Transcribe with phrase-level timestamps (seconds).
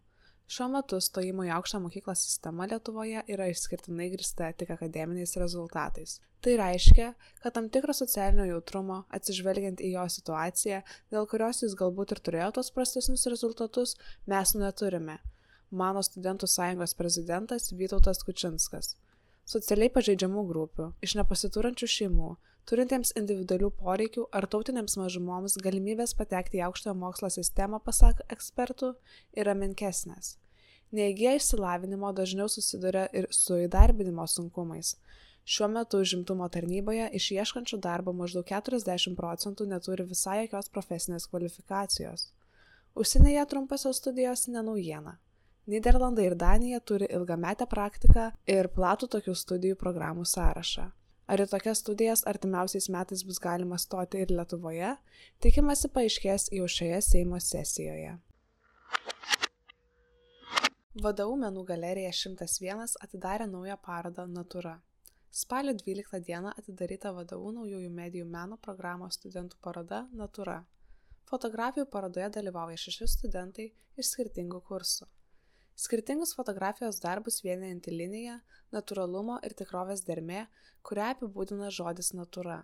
[0.47, 6.19] Šiuo metu stojimo į aukštą mokyklą sistema Lietuvoje yra išskirtinai grista tik akademiniais rezultatais.
[6.45, 7.07] Tai reiškia,
[7.41, 12.53] kad tam tikro socialinio jautrumo, atsižvelgiant į jo situaciją, dėl kurios jis galbūt ir turėjo
[12.59, 13.97] tos prastesnius rezultatus,
[14.33, 15.17] mes neturime.
[15.71, 18.95] Mano studentų sąjungos prezidentas Vytautas Kučinskas
[19.47, 22.31] socialiai pažeidžiamų grupių, iš nepasiturančių šeimų,
[22.67, 28.93] turintiems individualių poreikių ar tautinėms mažumoms galimybės patekti į aukštojo mokslo sistemą, pasak ekspertų,
[29.39, 30.35] yra menkesnės.
[30.95, 34.95] Neįgyję išsilavinimo dažniau susiduria ir su įdarbinimo sunkumais.
[35.47, 42.27] Šiuo metu užimtumo tarnyboje iš ieškančių darbo maždaug 40 procentų neturi visai jokios profesinės kvalifikacijos.
[42.99, 45.15] Užsienyje trumpasios studijos nenaujiena.
[45.67, 50.85] Niderlandai ir Danija turi ilgametę praktiką ir platų tokių studijų programų sąrašą.
[51.27, 54.93] Ar į tokias studijas artimiausiais metais bus galima stoti ir Lietuvoje,
[55.43, 58.13] tikimasi paaiškės jau šioje Seimo sesijoje.
[61.03, 64.77] VDU menų galerija 101 atidarė naują parodą Natura.
[65.41, 70.61] Spalio 12 dieną atidaryta VDU naujųjų medijų meno programos studentų paroda Natura.
[71.27, 75.11] Fotografijų parodoje dalyvauja šeši studentai iš skirtingų kursų
[75.77, 78.39] skirtingus fotografijos darbus vienijanti linija
[78.73, 80.47] natūralumo ir tikrovės dermė
[80.87, 82.61] kurią apibūdina žodis natūra.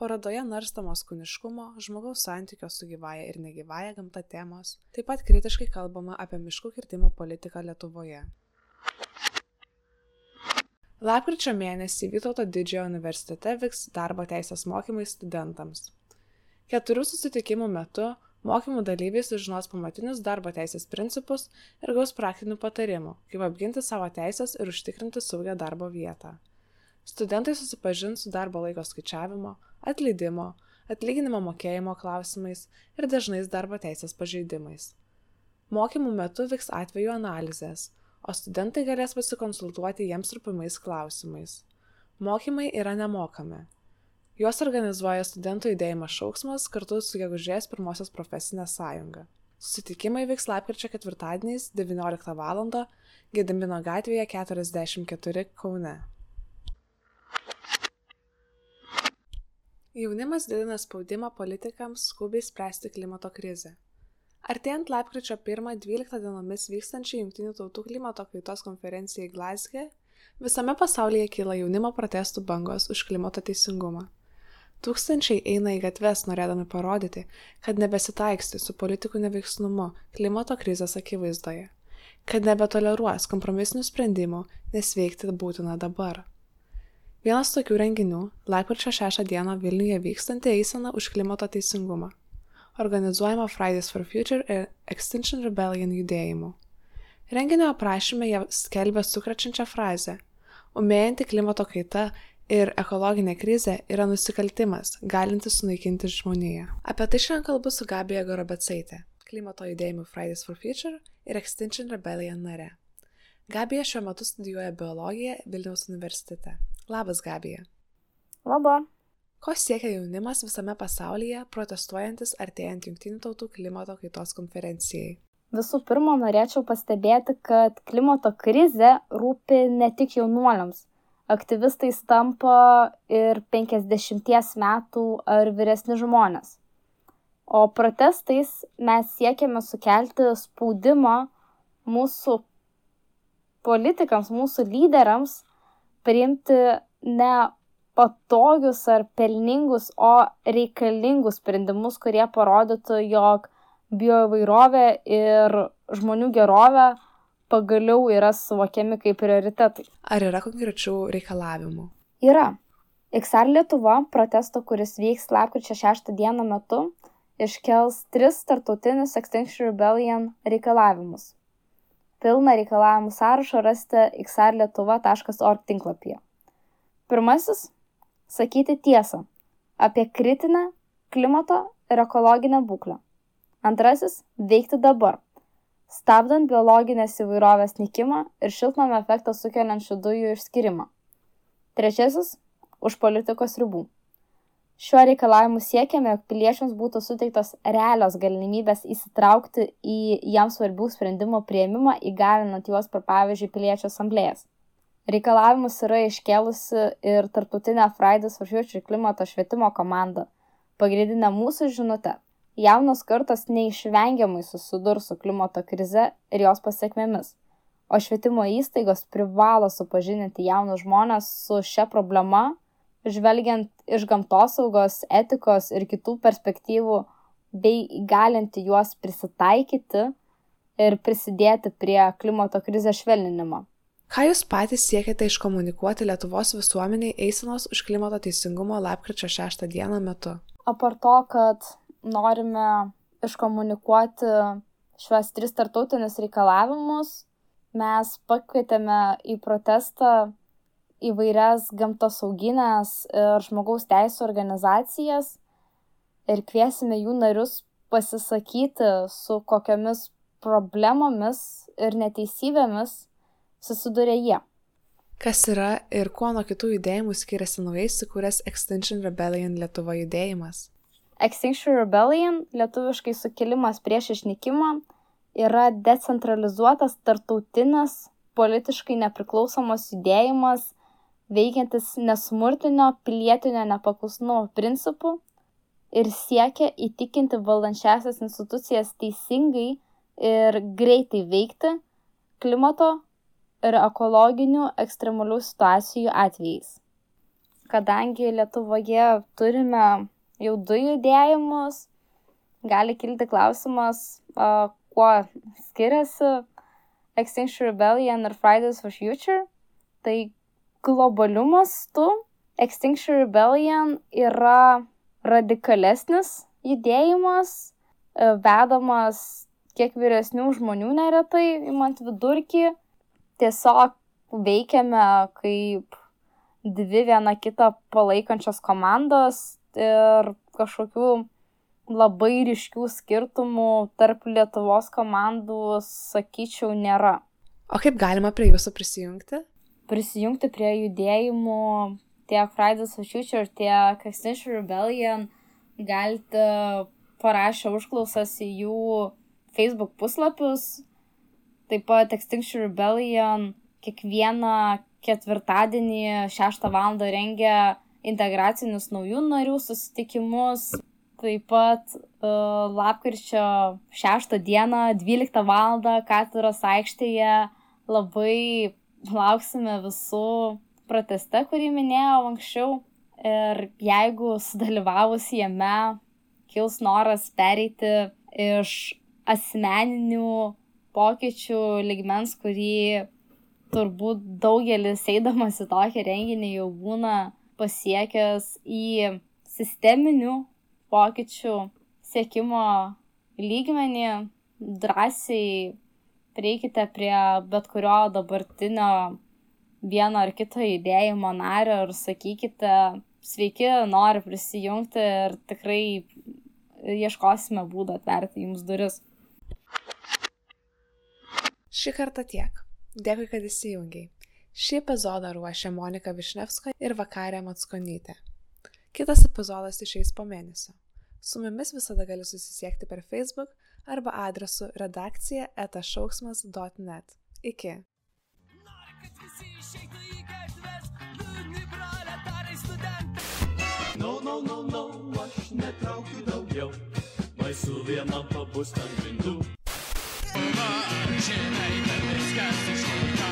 [0.00, 4.74] Parodoje narstomos kūniškumo žmogaus santykio su gyvąja ir negyvąja gamta temos.
[4.92, 8.24] Taip pat kritiškai kalbama apie miškų kirtimo politiką lietuvoje.
[11.04, 15.90] Lapkričio mėnesį Vytauto didžiojo universitete vyks darbo teisės mokymai studentams.
[16.72, 18.10] Keturių susitikimų metu
[18.44, 21.46] Mokymų dalyviai sužinos pamatinius darbo teisės principus
[21.80, 26.34] ir gaus praktinių patarimų, kaip apginti savo teisės ir užtikrinti saugią darbo vietą.
[27.08, 29.54] Studentai susipažins su darbo laiko skaičiavimo,
[29.92, 30.50] atleidimo,
[30.92, 32.66] atlyginimo mokėjimo klausimais
[33.00, 34.90] ir dažnais darbo teisės pažeidimais.
[35.72, 37.90] Mokymų metu vyks atveju analizės,
[38.20, 41.62] o studentai galės pasikonsultuoti jiems rūpimais klausimais.
[42.20, 43.64] Mokymai yra nemokami,
[44.34, 49.28] Juos organizuoja studentų judėjimas šauksmas kartu su gegužės pirmosios profesinė sąjunga.
[49.62, 52.64] Susitikimai vyks lapkričio ketvirtadieniais 19 val.
[53.38, 55.94] Gedimino gatvėje 44 Kaune.
[59.94, 63.76] Jaunimas didina spaudimą politikams skubiai spręsti klimato krizę.
[64.50, 69.92] Artėjant lapkričio 1-12 dienomis vykstančiai Junktinių tautų klimato kaitos konferencijai Glasgow,
[70.42, 74.08] Visame pasaulyje kyla jaunimo protestų bangos už klimato teisingumą.
[74.84, 77.22] Tūkstančiai eina į gatves norėdami parodyti,
[77.64, 79.86] kad nebesitaiksti su politikų neveiksnumu
[80.16, 81.70] klimato krizės akivaizdoje,
[82.28, 84.42] kad nebetoleruos kompromisinių sprendimų,
[84.74, 86.26] nes veikti būtina dabar.
[87.24, 88.20] Vienas tokių renginių-
[88.52, 92.10] lapkričio 6 dieną Vilniuje vykstanti eisena už klimato teisingumą,
[92.78, 96.52] organizuojama Fridays for Future ir Extinction Rebellion judėjimu.
[97.32, 100.18] Renginio aprašyme jie skelbia sukrečiančią frazę
[100.74, 102.08] Umėjanti klimato kaita
[102.52, 106.68] ir ekologinė krizė yra nusikaltimas, galintis sunaikinti žmoniją.
[106.84, 112.42] Apie tai šiandien kalbu su Gabija Gorobecaitė, klimato judėjimų Fridays for Future ir Extinction Rebellion
[112.44, 112.70] nare.
[113.52, 116.56] Gabija šiuo metu studijuoja biologiją Vilniaus universitete.
[116.88, 117.64] Labas, Gabija.
[118.44, 118.84] Labą.
[119.44, 125.18] Ko siekia jaunimas visame pasaulyje, protestuojantis artėjant Junktinių tautų klimato kaitos konferencijai?
[125.54, 130.86] Visų pirma, norėčiau pastebėti, kad klimato krizė rūpi ne tik jaunuoliams.
[131.24, 136.58] Aktyvistais tampa ir 50 metų ar vyresni žmonės.
[137.46, 141.16] O protestais mes siekiame sukelti spaudimą
[141.88, 142.38] mūsų
[143.64, 145.42] politikams, mūsų lyderiams
[146.04, 146.60] priimti
[147.04, 147.34] ne
[147.96, 153.48] patogius ar pelningus, o reikalingus sprendimus, kurie parodytų, jog
[153.94, 155.56] bioįvairovė ir
[155.94, 156.88] žmonių gerovė
[157.54, 159.86] pagaliau yra suvokiami kaip prioritetai.
[160.10, 161.86] Ar yra konkrečių reikalavimų?
[162.26, 162.54] Yra.
[163.14, 166.80] XR Lietuva protesto, kuris vyks lapkričio 6 dieną metu,
[167.38, 171.30] iškels tris tartutinius Extinction Rebellion reikalavimus.
[172.24, 176.18] Pilną reikalavimų sąrašą rasite xrlietuva.org tinklapyje.
[177.06, 177.68] Pirmasis-
[178.38, 179.24] sakyti tiesą
[179.78, 180.70] apie kritinę
[181.14, 181.60] klimato
[181.90, 182.98] ir ekologinę būklę
[183.64, 185.18] Antrasis- veikti dabar,
[185.90, 190.88] stabdant biologinės įvairovės nykimą ir šiltnamio efektą sukeliančių dujų išskirimą.
[191.74, 192.36] Trečiasis-
[192.86, 193.86] už politikos ribų.
[194.74, 202.00] Šiuo reikalavimu siekiame, jog piliečiams būtų suteiktos realios galimybės įsitraukti į jam svarbių sprendimų prieimimą,
[202.10, 204.46] įgalinant juos per pavyzdžiui piliečių asamblėjas.
[205.06, 210.26] Reikalavimus yra iškėlusi ir tarptautinė Fridays for Future klimato švietimo komanda.
[210.80, 212.16] Pagrindinė mūsų žinutė
[212.56, 217.34] jaunos kartos neišvengiamai susidurs su klimato krize ir jos pasekmėmis
[217.88, 222.54] o švietimo įstaigos privalo supažindinti jaunus žmones su šia problema
[223.04, 227.02] žvelgiant iš gamtosaugos etikos ir kitų perspektyvų
[227.64, 230.08] bei įgalinti juos prisitaikyti
[230.80, 233.64] ir prisidėti prie klimato krizės švelninimo.
[234.10, 240.36] Ką Jūs patys siekiate iškomunikuoti Lietuvos visuomeniai eisenos už klimato teisingumo lapkričio 6 dieną metu?
[240.66, 241.64] Apart to, kad
[242.04, 242.92] norime
[243.24, 244.30] iškomunikuoti
[245.00, 247.24] šiuos tris tartautinius reikalavimus,
[247.74, 250.32] mes pakvietėme į protestą
[251.04, 255.34] įvairias gamtosauginės ir žmogaus teisų organizacijas
[256.30, 260.08] ir kviesime jų narius pasisakyti, su kokiamis
[260.44, 261.40] problemomis
[261.80, 262.94] ir neteisybėmis
[263.64, 264.38] susiduria jie.
[265.24, 270.68] Kas yra ir kuo nuo kitų judėjimų skiriasi naujai įsikūręs Extinction Rebellion Lietuva judėjimas?
[271.22, 274.70] Extinction Rebellion, lietuviškai sukilimas prieš išnykimą,
[275.38, 280.72] yra decentralizuotas tartautinis, politiškai nepriklausomas judėjimas,
[281.30, 285.18] veikiantis nesmurtinio pilietinio nepaklusnumo principu
[285.94, 289.68] ir siekia įtikinti valdančiasias institucijas teisingai
[290.18, 291.76] ir greitai veikti
[292.42, 292.90] klimato
[293.64, 296.74] ir ekologinių ekstremalių situacijų atvejais.
[297.70, 299.06] Kadangi Lietuvoje
[299.38, 299.86] turime
[300.42, 301.86] jau du judėjimus,
[302.66, 305.10] gali kilti klausimas, uh, kuo
[305.68, 306.44] skiriasi
[307.16, 309.44] Extinction Rebellion ir Fridays for Future.
[310.02, 310.16] Tai
[310.82, 312.08] globaliu mastu
[312.58, 314.84] Extinction Rebellion yra
[315.24, 317.74] radikalesnis judėjimas,
[318.18, 319.46] uh, vedamas
[319.78, 322.72] kiek vyresnių žmonių neretai, imant vidurkį,
[323.42, 323.94] tiesiog
[324.44, 325.06] veikiame
[325.40, 325.98] kaip
[326.64, 331.08] dvi viena kitą palaikančios komandos, ir kažkokių
[331.90, 337.18] labai ryškių skirtumų tarp Lietuvos komandų, sakyčiau, nėra.
[337.68, 339.42] O kaip galima prie jūsų prisijungti?
[339.90, 341.60] Prisijungti prie judėjimų
[342.30, 345.28] tiek Fridays for Future, tiek Extinction Rebellion
[345.78, 346.86] galite
[347.22, 348.80] parašę užklausas į jų
[349.56, 350.84] Facebook puslapius.
[351.70, 353.52] Taip pat Extinction Rebellion
[353.84, 356.98] kiekvieną ketvirtadienį 6 val.
[356.98, 360.72] rengia integracinius naujų narių susitikimus.
[361.24, 365.80] Taip pat uh, lapkričio 6 dieną 12 val.
[366.04, 367.48] katedros aikštėje
[367.88, 368.74] labai
[369.08, 370.58] lauksime visų
[370.90, 372.74] proteste, kurį minėjau anksčiau.
[373.24, 376.00] Ir jeigu sudalyvavus jame
[376.52, 380.52] kils noras pereiti iš asmeninių
[380.94, 383.06] pokyčių ligmens, kurį
[383.74, 387.14] turbūt daugelis eidamas į tokį renginį jau būna
[387.60, 389.20] pasiekęs į
[389.54, 390.36] sisteminių
[390.92, 391.56] pokyčių
[392.04, 392.66] siekimo
[393.40, 394.08] lygmenį,
[394.84, 395.74] drąsiai
[396.34, 397.16] prieikite prie
[397.50, 398.90] bet kurio dabartinio
[399.84, 402.76] vieno ar kito judėjimo nario ir sakykite,
[403.24, 405.84] sveiki, noriu prisijungti ir tikrai
[406.94, 409.00] ieškosime būdų atverti jums duris.
[411.74, 412.60] Šį kartą tiek.
[412.94, 414.13] Dėkui, kad įsijungiai.
[414.54, 418.14] Šį epizodą ruošė Monika Višnevska ir Vakarė Matskonytė.
[418.94, 420.76] Kitas epizodas išeis po mėnesio.
[421.18, 423.50] Su mumis visada gali susisiekti per Facebook
[423.90, 427.16] arba adresu redakcija etašauksmas.net.
[427.42, 427.74] Iki.
[433.98, 434.84] No, no, no, no,
[435.24, 436.70] aš netraukiu daugiau,
[437.42, 439.36] baisu vienam pabust ant grindų.
[441.24, 443.23] Žinai, kad viskas išlaikame,